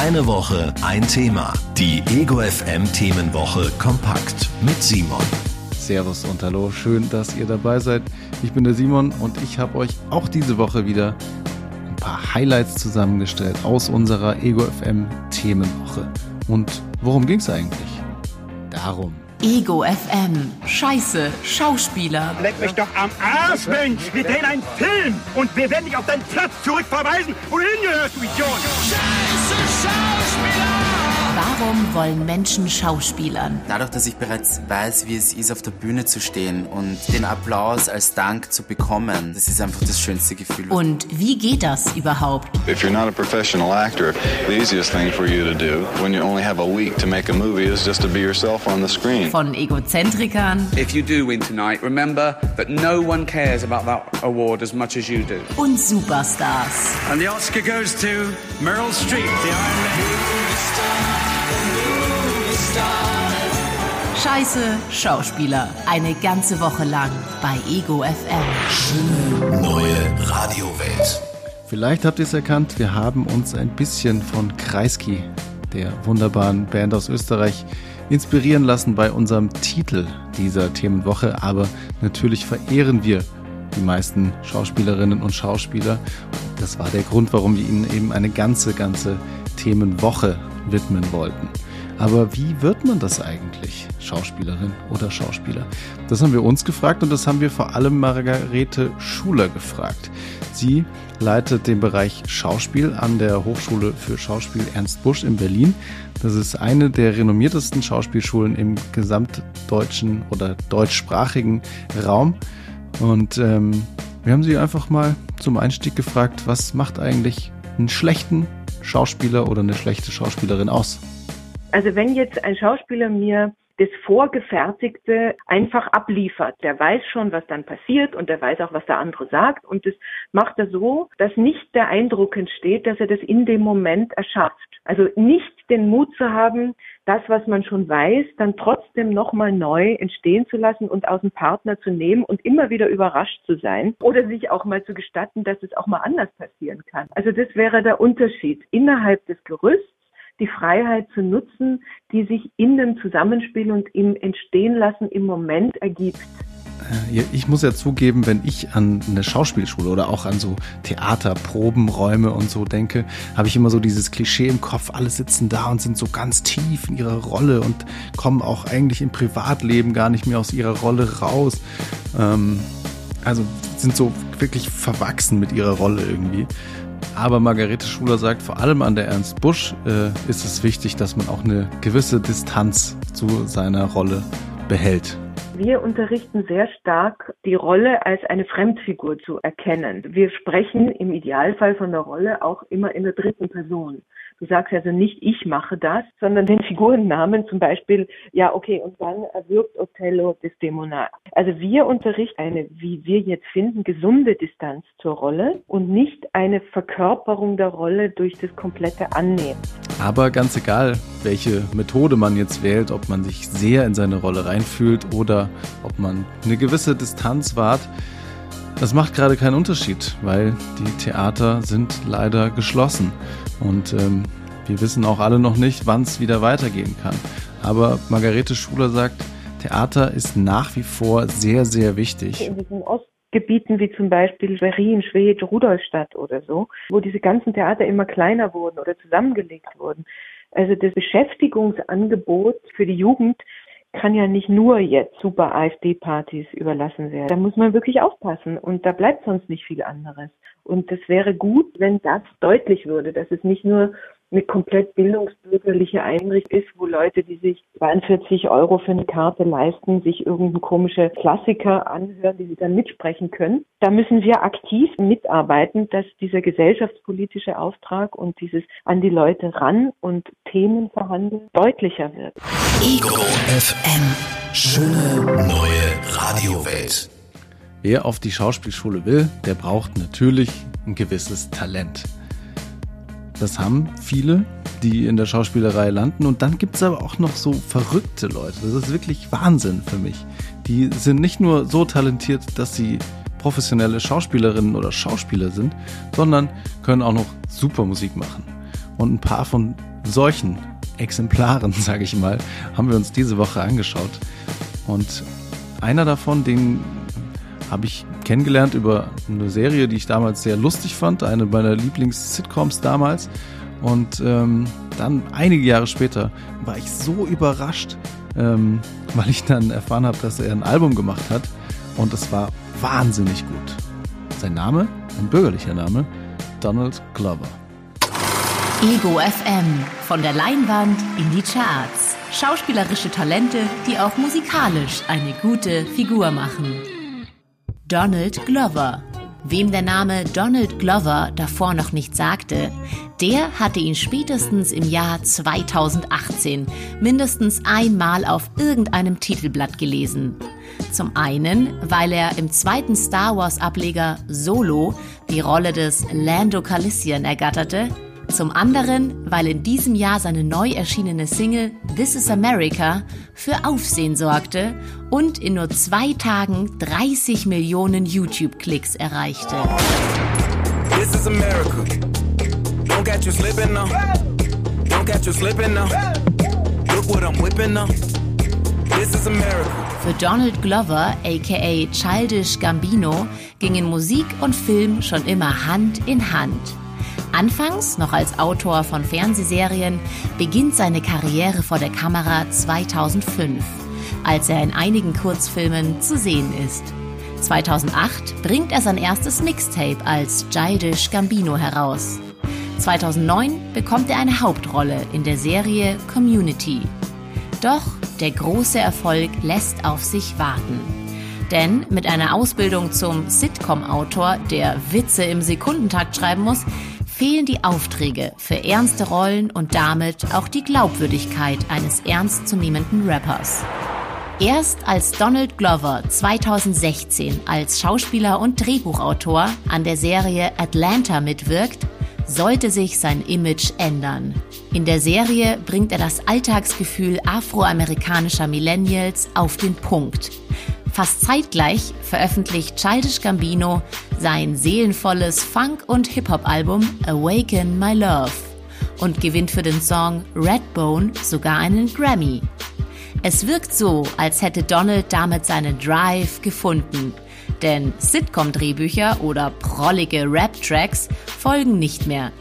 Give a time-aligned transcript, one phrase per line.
[0.00, 1.52] Eine Woche, ein Thema.
[1.76, 5.20] Die Ego FM Themenwoche kompakt mit Simon.
[5.76, 8.02] Servus und hallo, schön, dass ihr dabei seid.
[8.44, 11.16] Ich bin der Simon und ich habe euch auch diese Woche wieder
[11.88, 16.06] ein paar Highlights zusammengestellt aus unserer Ego FM Themenwoche.
[16.46, 17.88] Und worum ging es eigentlich?
[18.70, 19.12] Darum.
[19.42, 20.52] Ego FM.
[20.64, 22.36] Scheiße, Schauspieler.
[22.40, 24.02] Leck mich doch am Arsch, Mensch!
[24.12, 28.16] Wir drehen einen Film und wir werden dich auf deinen Platz zurückverweisen, wo du hingehörst,
[28.16, 29.27] du Idiot!
[31.60, 33.60] Warum wollen Menschen Schauspielern?
[33.66, 37.24] Dadurch, dass ich bereits weiß, wie es ist, auf der Bühne zu stehen und den
[37.24, 40.70] Applaus als Dank zu bekommen, das ist einfach das schönste Gefühl.
[40.70, 42.48] Und wie geht das überhaupt?
[42.68, 44.14] If you're not a professional actor,
[44.46, 47.28] the easiest thing for you to do when you only have a week to make
[47.28, 49.28] a movie is just to be yourself on the screen.
[49.28, 50.64] Von Egozentrikern.
[50.78, 54.96] If you do win tonight, remember that no one cares about that award as much
[54.96, 55.40] as you do.
[55.56, 56.94] Und Superstars.
[57.10, 61.37] And the Oscar goes to Meryl Streep, the Iron Lady.
[64.22, 65.68] Scheiße Schauspieler.
[65.86, 68.44] Eine ganze Woche lang bei Ego FM.
[68.68, 71.22] Schöne neue Radiowelt.
[71.66, 75.22] Vielleicht habt ihr es erkannt, wir haben uns ein bisschen von Kreisky,
[75.72, 77.64] der wunderbaren Band aus Österreich,
[78.10, 81.42] inspirieren lassen bei unserem Titel dieser Themenwoche.
[81.42, 81.68] Aber
[82.00, 83.22] natürlich verehren wir
[83.76, 85.98] die meisten Schauspielerinnen und Schauspieler.
[86.58, 89.16] Das war der Grund, warum wir ihnen eben eine ganze, ganze
[89.56, 90.38] Themenwoche
[90.70, 91.48] widmen wollten.
[91.98, 95.66] Aber wie wird man das eigentlich, Schauspielerin oder Schauspieler?
[96.08, 100.10] Das haben wir uns gefragt und das haben wir vor allem Margarete Schuler gefragt.
[100.52, 100.84] Sie
[101.18, 105.74] leitet den Bereich Schauspiel an der Hochschule für Schauspiel Ernst Busch in Berlin.
[106.22, 111.62] Das ist eine der renommiertesten Schauspielschulen im gesamtdeutschen oder deutschsprachigen
[112.06, 112.34] Raum.
[113.00, 113.82] Und ähm,
[114.22, 118.46] wir haben sie einfach mal zum Einstieg gefragt, was macht eigentlich einen schlechten
[118.82, 121.00] Schauspieler oder eine schlechte Schauspielerin aus?
[121.70, 126.56] Also wenn jetzt ein Schauspieler mir das Vorgefertigte einfach abliefert.
[126.62, 129.64] Der weiß schon, was dann passiert und der weiß auch, was der andere sagt.
[129.64, 129.94] Und das
[130.32, 134.56] macht er so, dass nicht der Eindruck entsteht, dass er das in dem Moment erschafft.
[134.84, 136.74] Also nicht den Mut zu haben,
[137.04, 141.30] das, was man schon weiß, dann trotzdem nochmal neu entstehen zu lassen und aus dem
[141.30, 145.44] Partner zu nehmen und immer wieder überrascht zu sein oder sich auch mal zu gestatten,
[145.44, 147.06] dass es auch mal anders passieren kann.
[147.14, 149.97] Also das wäre der Unterschied innerhalb des Gerüsts
[150.40, 151.82] die Freiheit zu nutzen,
[152.12, 156.18] die sich in dem Zusammenspiel und im Entstehenlassen im Moment ergibt.
[157.12, 162.30] Äh, ich muss ja zugeben, wenn ich an eine Schauspielschule oder auch an so Theaterprobenräume
[162.30, 163.04] und so denke,
[163.36, 166.42] habe ich immer so dieses Klischee im Kopf, alle sitzen da und sind so ganz
[166.42, 170.78] tief in ihrer Rolle und kommen auch eigentlich im Privatleben gar nicht mehr aus ihrer
[170.78, 171.60] Rolle raus.
[172.18, 172.60] Ähm,
[173.24, 173.44] also
[173.76, 176.46] sind so wirklich verwachsen mit ihrer Rolle irgendwie.
[177.20, 181.16] Aber Margarete Schuler sagt, vor allem an der Ernst Busch äh, ist es wichtig, dass
[181.16, 184.22] man auch eine gewisse Distanz zu seiner Rolle
[184.68, 185.18] behält.
[185.56, 190.04] Wir unterrichten sehr stark, die Rolle als eine Fremdfigur zu erkennen.
[190.06, 194.02] Wir sprechen im Idealfall von der Rolle auch immer in der dritten Person.
[194.40, 198.94] Du sagst also nicht, ich mache das, sondern den Figurennamen zum Beispiel, ja, okay, und
[199.00, 201.08] dann erwirbt Othello Desdemona.
[201.32, 206.60] Also wir unterrichten eine, wie wir jetzt finden, gesunde Distanz zur Rolle und nicht eine
[206.60, 209.58] Verkörperung der Rolle durch das komplette Annehmen.
[210.00, 210.92] Aber ganz egal,
[211.24, 215.48] welche Methode man jetzt wählt, ob man sich sehr in seine Rolle reinfühlt oder
[215.82, 217.80] ob man eine gewisse Distanz wahrt,
[218.80, 223.12] das macht gerade keinen Unterschied, weil die Theater sind leider geschlossen.
[223.60, 224.22] Und ähm,
[224.66, 227.14] wir wissen auch alle noch nicht, wann es wieder weitergehen kann.
[227.62, 229.16] Aber Margarete Schuler sagt,
[229.60, 232.46] Theater ist nach wie vor sehr, sehr wichtig.
[232.46, 237.84] In diesen Ostgebieten wie zum Beispiel Schwerin, Schwedt, Rudolstadt oder so, wo diese ganzen Theater
[237.84, 240.04] immer kleiner wurden oder zusammengelegt wurden.
[240.52, 243.36] Also das Beschäftigungsangebot für die Jugend
[243.98, 247.28] kann ja nicht nur jetzt super AfD-Partys überlassen werden.
[247.28, 250.30] Da muss man wirklich aufpassen und da bleibt sonst nicht viel anderes.
[250.62, 253.94] Und es wäre gut, wenn das deutlich würde, dass es nicht nur
[254.30, 260.02] eine komplett bildungsbürgerliche Einrichtung ist, wo Leute, die sich 42 Euro für eine Karte leisten,
[260.02, 263.64] sich irgendein komische Klassiker anhören, die sie dann mitsprechen können.
[263.80, 269.92] Da müssen wir aktiv mitarbeiten, dass dieser gesellschaftspolitische Auftrag und dieses an die Leute ran
[270.00, 272.34] und Themen verhandeln deutlicher wird.
[272.82, 274.38] Ego FM.
[274.52, 277.10] Schöne neue Radiowelt.
[277.82, 280.50] Wer auf die Schauspielschule will, der braucht natürlich
[280.86, 282.17] ein gewisses Talent.
[283.40, 284.44] Das haben viele,
[284.82, 286.26] die in der Schauspielerei landen.
[286.26, 288.56] Und dann gibt es aber auch noch so verrückte Leute.
[288.62, 290.16] Das ist wirklich Wahnsinn für mich.
[290.66, 292.98] Die sind nicht nur so talentiert, dass sie
[293.38, 295.74] professionelle Schauspielerinnen oder Schauspieler sind,
[296.16, 296.48] sondern
[296.82, 298.42] können auch noch super Musik machen.
[298.96, 299.74] Und ein paar von
[300.04, 300.58] solchen
[300.98, 302.38] Exemplaren, sage ich mal,
[302.76, 304.10] haben wir uns diese Woche angeschaut.
[304.86, 305.22] Und
[305.80, 306.80] einer davon, den
[307.70, 312.82] habe ich kennengelernt über eine Serie, die ich damals sehr lustig fand, eine meiner Lieblings-Sitcoms
[312.82, 313.30] damals.
[313.80, 314.66] Und ähm,
[314.98, 316.30] dann einige Jahre später
[316.66, 317.96] war ich so überrascht,
[318.36, 318.80] ähm,
[319.14, 321.40] weil ich dann erfahren habe, dass er ein Album gemacht hat.
[321.96, 322.50] Und es war
[322.82, 323.74] wahnsinnig gut.
[324.38, 324.86] Sein Name,
[325.18, 326.04] ein bürgerlicher Name,
[326.60, 327.48] Donald Glover.
[328.82, 329.84] Ego FM.
[330.06, 332.16] Von der Leinwand in die Charts.
[332.30, 336.97] Schauspielerische Talente, die auch musikalisch eine gute Figur machen.
[337.88, 339.02] Donald Glover.
[339.44, 342.70] Wem der Name Donald Glover davor noch nicht sagte,
[343.22, 346.66] der hatte ihn spätestens im Jahr 2018
[347.00, 350.36] mindestens einmal auf irgendeinem Titelblatt gelesen.
[350.92, 354.92] Zum einen, weil er im zweiten Star Wars Ableger Solo
[355.30, 357.88] die Rolle des Lando Calrissian ergatterte
[358.28, 363.02] zum anderen, weil in diesem Jahr seine neu erschienene Single This is America
[363.34, 364.74] für Aufsehen sorgte
[365.10, 369.56] und in nur zwei Tagen 30 Millionen YouTube-Klicks erreichte.
[370.90, 371.84] This is America.
[372.84, 373.86] Don't catch you slipping now.
[374.84, 375.88] Don't catch you slipping now.
[376.94, 377.86] Look what I'm whipping now.
[378.96, 379.70] This is America.
[380.02, 383.26] Für Donald Glover, aka Childish Gambino,
[383.58, 386.60] gingen Musik und Film schon immer Hand in Hand.
[387.32, 390.00] Anfangs noch als Autor von Fernsehserien
[390.38, 393.64] beginnt seine Karriere vor der Kamera 2005,
[394.24, 396.84] als er in einigen Kurzfilmen zu sehen ist.
[397.40, 402.18] 2008 bringt er sein erstes Mixtape als Childish Gambino heraus.
[402.78, 406.82] 2009 bekommt er eine Hauptrolle in der Serie Community.
[407.60, 407.82] Doch
[408.20, 410.80] der große Erfolg lässt auf sich warten.
[411.50, 416.64] Denn mit einer Ausbildung zum Sitcom-Autor, der Witze im Sekundentakt schreiben muss,
[417.18, 423.64] fehlen die Aufträge für ernste Rollen und damit auch die Glaubwürdigkeit eines ernstzunehmenden Rappers.
[424.38, 431.88] Erst als Donald Glover 2016 als Schauspieler und Drehbuchautor an der Serie Atlanta mitwirkt,
[432.24, 434.32] sollte sich sein Image ändern.
[434.72, 440.30] In der Serie bringt er das Alltagsgefühl afroamerikanischer Millennials auf den Punkt.
[440.98, 443.82] Fast zeitgleich veröffentlicht Childish Gambino
[444.18, 448.32] sein seelenvolles Funk- und Hip-Hop-Album Awaken My Love
[448.98, 452.42] und gewinnt für den Song Redbone sogar einen Grammy.
[453.22, 457.14] Es wirkt so, als hätte Donald damit seinen Drive gefunden.
[457.62, 462.32] Denn Sitcom-Drehbücher oder prollige Rap-Tracks folgen nicht mehr.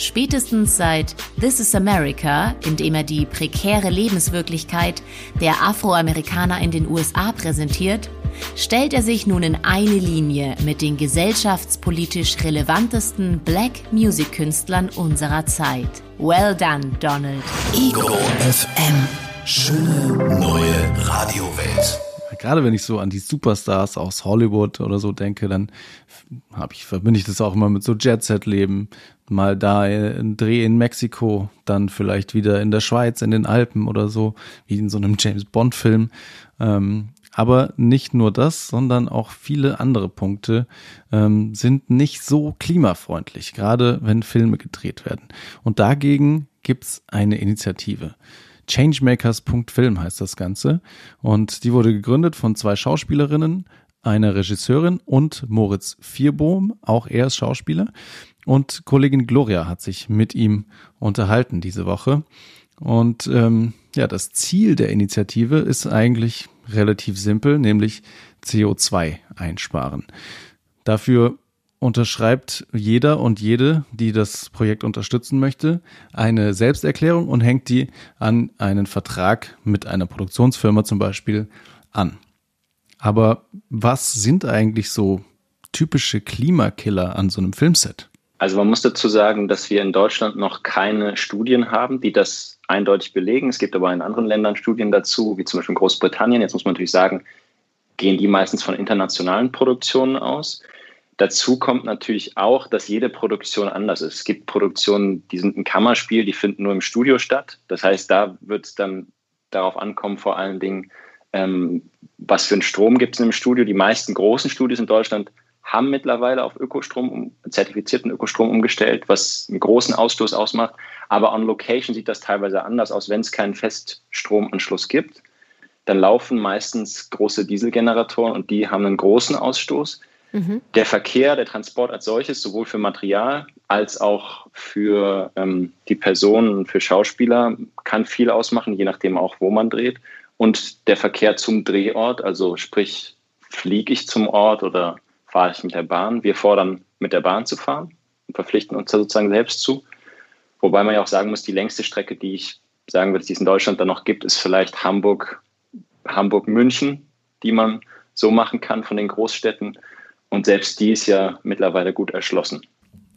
[0.00, 5.02] Spätestens seit This is America, in dem er die prekäre Lebenswirklichkeit
[5.42, 8.08] der Afroamerikaner in den USA präsentiert,
[8.56, 15.44] stellt er sich nun in eine Linie mit den gesellschaftspolitisch relevantesten Black Music Künstlern unserer
[15.44, 16.02] Zeit.
[16.16, 17.44] Well done, Donald.
[17.74, 19.06] Ego FM.
[19.44, 22.00] Schöne neue Radiowelt
[22.40, 25.70] gerade wenn ich so an die Superstars aus Hollywood oder so denke, dann
[26.52, 28.88] habe ich, verbinde ich das auch immer mit so Jet-Set-Leben.
[29.30, 33.88] Mal da ein Dreh in Mexiko, dann vielleicht wieder in der Schweiz, in den Alpen
[33.88, 34.34] oder so,
[34.66, 36.10] wie in so einem James Bond-Film.
[36.58, 40.66] Ähm, aber nicht nur das, sondern auch viele andere Punkte
[41.12, 45.28] ähm, sind nicht so klimafreundlich, gerade wenn Filme gedreht werden.
[45.62, 48.16] Und dagegen gibt's eine Initiative.
[48.66, 50.80] Changemakers.film heißt das Ganze.
[51.22, 53.64] Und die wurde gegründet von zwei Schauspielerinnen,
[54.02, 57.92] einer Regisseurin und Moritz Vierbohm, auch er ist Schauspieler.
[58.50, 60.64] Und Kollegin Gloria hat sich mit ihm
[60.98, 62.24] unterhalten diese Woche.
[62.80, 68.02] Und ähm, ja, das Ziel der Initiative ist eigentlich relativ simpel, nämlich
[68.44, 70.04] CO2 einsparen.
[70.82, 71.38] Dafür
[71.78, 75.80] unterschreibt jeder und jede, die das Projekt unterstützen möchte,
[76.12, 77.86] eine Selbsterklärung und hängt die
[78.18, 81.48] an einen Vertrag mit einer Produktionsfirma zum Beispiel
[81.92, 82.18] an.
[82.98, 85.22] Aber was sind eigentlich so
[85.70, 88.09] typische Klimakiller an so einem Filmset?
[88.40, 92.58] Also man muss dazu sagen, dass wir in Deutschland noch keine Studien haben, die das
[92.68, 93.50] eindeutig belegen.
[93.50, 96.40] Es gibt aber in anderen Ländern Studien dazu, wie zum Beispiel in Großbritannien.
[96.40, 97.22] Jetzt muss man natürlich sagen,
[97.98, 100.62] gehen die meistens von internationalen Produktionen aus.
[101.18, 104.14] Dazu kommt natürlich auch, dass jede Produktion anders ist.
[104.14, 107.58] Es gibt Produktionen, die sind ein Kammerspiel, die finden nur im Studio statt.
[107.68, 109.08] Das heißt, da wird es dann
[109.50, 110.90] darauf ankommen, vor allen Dingen,
[111.34, 111.82] ähm,
[112.16, 113.66] was für einen Strom gibt es im Studio.
[113.66, 115.30] Die meisten großen Studios in Deutschland
[115.62, 120.74] haben mittlerweile auf Ökostrom, zertifizierten Ökostrom umgestellt, was einen großen Ausstoß ausmacht.
[121.08, 125.22] Aber on Location sieht das teilweise anders aus, wenn es keinen Feststromanschluss gibt.
[125.84, 130.00] Dann laufen meistens große Dieselgeneratoren und die haben einen großen Ausstoß.
[130.32, 130.60] Mhm.
[130.74, 136.66] Der Verkehr, der Transport als solches, sowohl für Material als auch für ähm, die Personen,
[136.66, 139.98] für Schauspieler, kann viel ausmachen, je nachdem auch, wo man dreht.
[140.36, 143.14] Und der Verkehr zum Drehort, also sprich,
[143.48, 144.96] fliege ich zum Ort oder
[145.30, 146.22] fahre ich mit der Bahn.
[146.22, 147.94] Wir fordern, mit der Bahn zu fahren
[148.26, 149.84] und verpflichten uns da sozusagen selbst zu.
[150.60, 152.60] Wobei man ja auch sagen muss, die längste Strecke, die ich
[152.90, 155.42] sagen würde, die es in Deutschland dann noch gibt, ist vielleicht Hamburg,
[156.06, 157.06] Hamburg-München,
[157.42, 157.80] die man
[158.14, 159.78] so machen kann von den Großstädten.
[160.28, 162.62] Und selbst die ist ja mittlerweile gut erschlossen.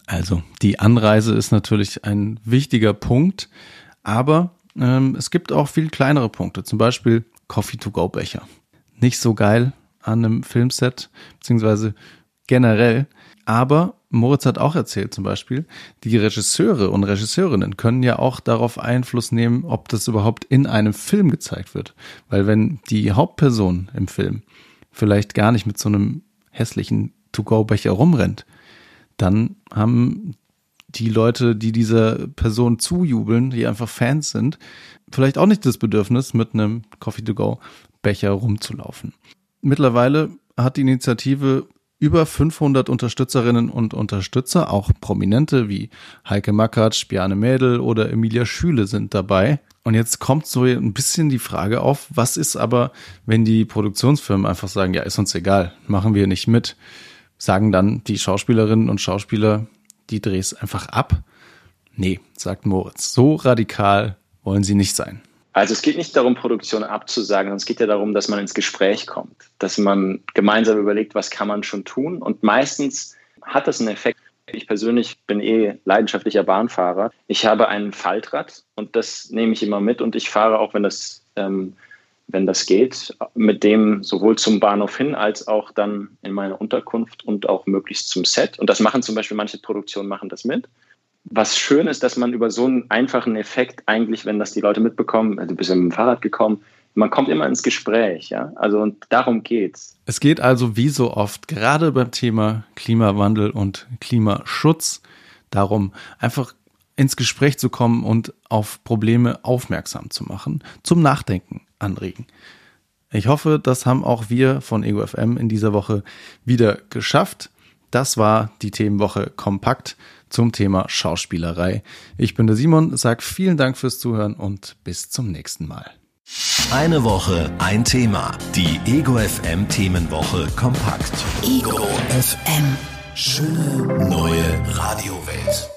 [0.06, 3.50] Also die Anreise ist natürlich ein wichtiger Punkt,
[4.04, 8.48] aber ähm, es gibt auch viel kleinere Punkte, zum Beispiel Coffee-to-go-Becher.
[9.00, 11.96] Nicht so geil an einem Filmset, beziehungsweise
[12.48, 13.08] generell,
[13.46, 15.66] aber Moritz hat auch erzählt zum Beispiel,
[16.04, 20.94] die Regisseure und Regisseurinnen können ja auch darauf Einfluss nehmen, ob das überhaupt in einem
[20.94, 21.96] Film gezeigt wird.
[22.30, 24.44] Weil wenn die Hauptperson im Film
[24.92, 28.46] vielleicht gar nicht mit so einem hässlichen To-Go-Becher rumrennt,
[29.18, 30.36] dann haben
[30.90, 34.60] die Leute, die dieser Person zujubeln, die einfach Fans sind,
[35.12, 39.14] vielleicht auch nicht das Bedürfnis, mit einem Coffee-to-Go-Becher rumzulaufen.
[39.64, 41.68] Mittlerweile hat die Initiative
[41.98, 45.90] über 500 Unterstützerinnen und Unterstützer, auch Prominente wie
[46.28, 49.62] Heike Mackert, Bjarne Mädel oder Emilia Schüle sind dabei.
[49.86, 52.92] Und jetzt kommt so ein bisschen die Frage auf, was ist aber,
[53.26, 56.76] wenn die Produktionsfirmen einfach sagen, ja, ist uns egal, machen wir nicht mit,
[57.38, 59.68] sagen dann die Schauspielerinnen und Schauspieler
[60.10, 61.24] die Drehs einfach ab?
[61.96, 65.22] Nee, sagt Moritz, so radikal wollen sie nicht sein.
[65.54, 68.56] Also es geht nicht darum, Produktion abzusagen, sondern es geht ja darum, dass man ins
[68.56, 72.22] Gespräch kommt, dass man gemeinsam überlegt, was kann man schon tun.
[72.22, 74.20] Und meistens hat das einen Effekt.
[74.48, 77.12] Ich persönlich bin eh leidenschaftlicher Bahnfahrer.
[77.28, 80.84] Ich habe ein Faltrad und das nehme ich immer mit und ich fahre auch, wenn
[80.84, 81.74] das, ähm,
[82.28, 87.24] wenn das geht, mit dem sowohl zum Bahnhof hin als auch dann in meine Unterkunft
[87.24, 88.60] und auch möglichst zum Set.
[88.60, 90.68] Und das machen zum Beispiel manche Produktionen machen das mit
[91.26, 94.82] was schön ist, dass man über so einen einfachen Effekt eigentlich, wenn das die Leute
[94.82, 96.62] mitbekommen, du bist ja mit dem Fahrrad gekommen,
[96.96, 98.52] man kommt immer ins Gespräch, ja.
[98.56, 99.98] Also und darum geht's.
[100.06, 105.02] Es geht also wie so oft, gerade beim Thema Klimawandel und Klimaschutz,
[105.50, 106.54] darum, einfach
[106.96, 112.28] ins Gespräch zu kommen und auf Probleme aufmerksam zu machen, zum Nachdenken anregen.
[113.12, 116.04] Ich hoffe, das haben auch wir von EgoFM in dieser Woche
[116.46, 117.52] wieder geschafft.
[117.94, 119.98] Das war die Themenwoche kompakt
[120.28, 121.84] zum Thema Schauspielerei.
[122.18, 125.86] Ich bin der Simon, sag vielen Dank fürs Zuhören und bis zum nächsten Mal.
[126.72, 128.32] Eine Woche, ein Thema.
[128.56, 131.14] Die Ego FM Themenwoche kompakt.
[131.44, 132.78] Ego FM.
[133.14, 135.73] Schöne neue Radiowelt.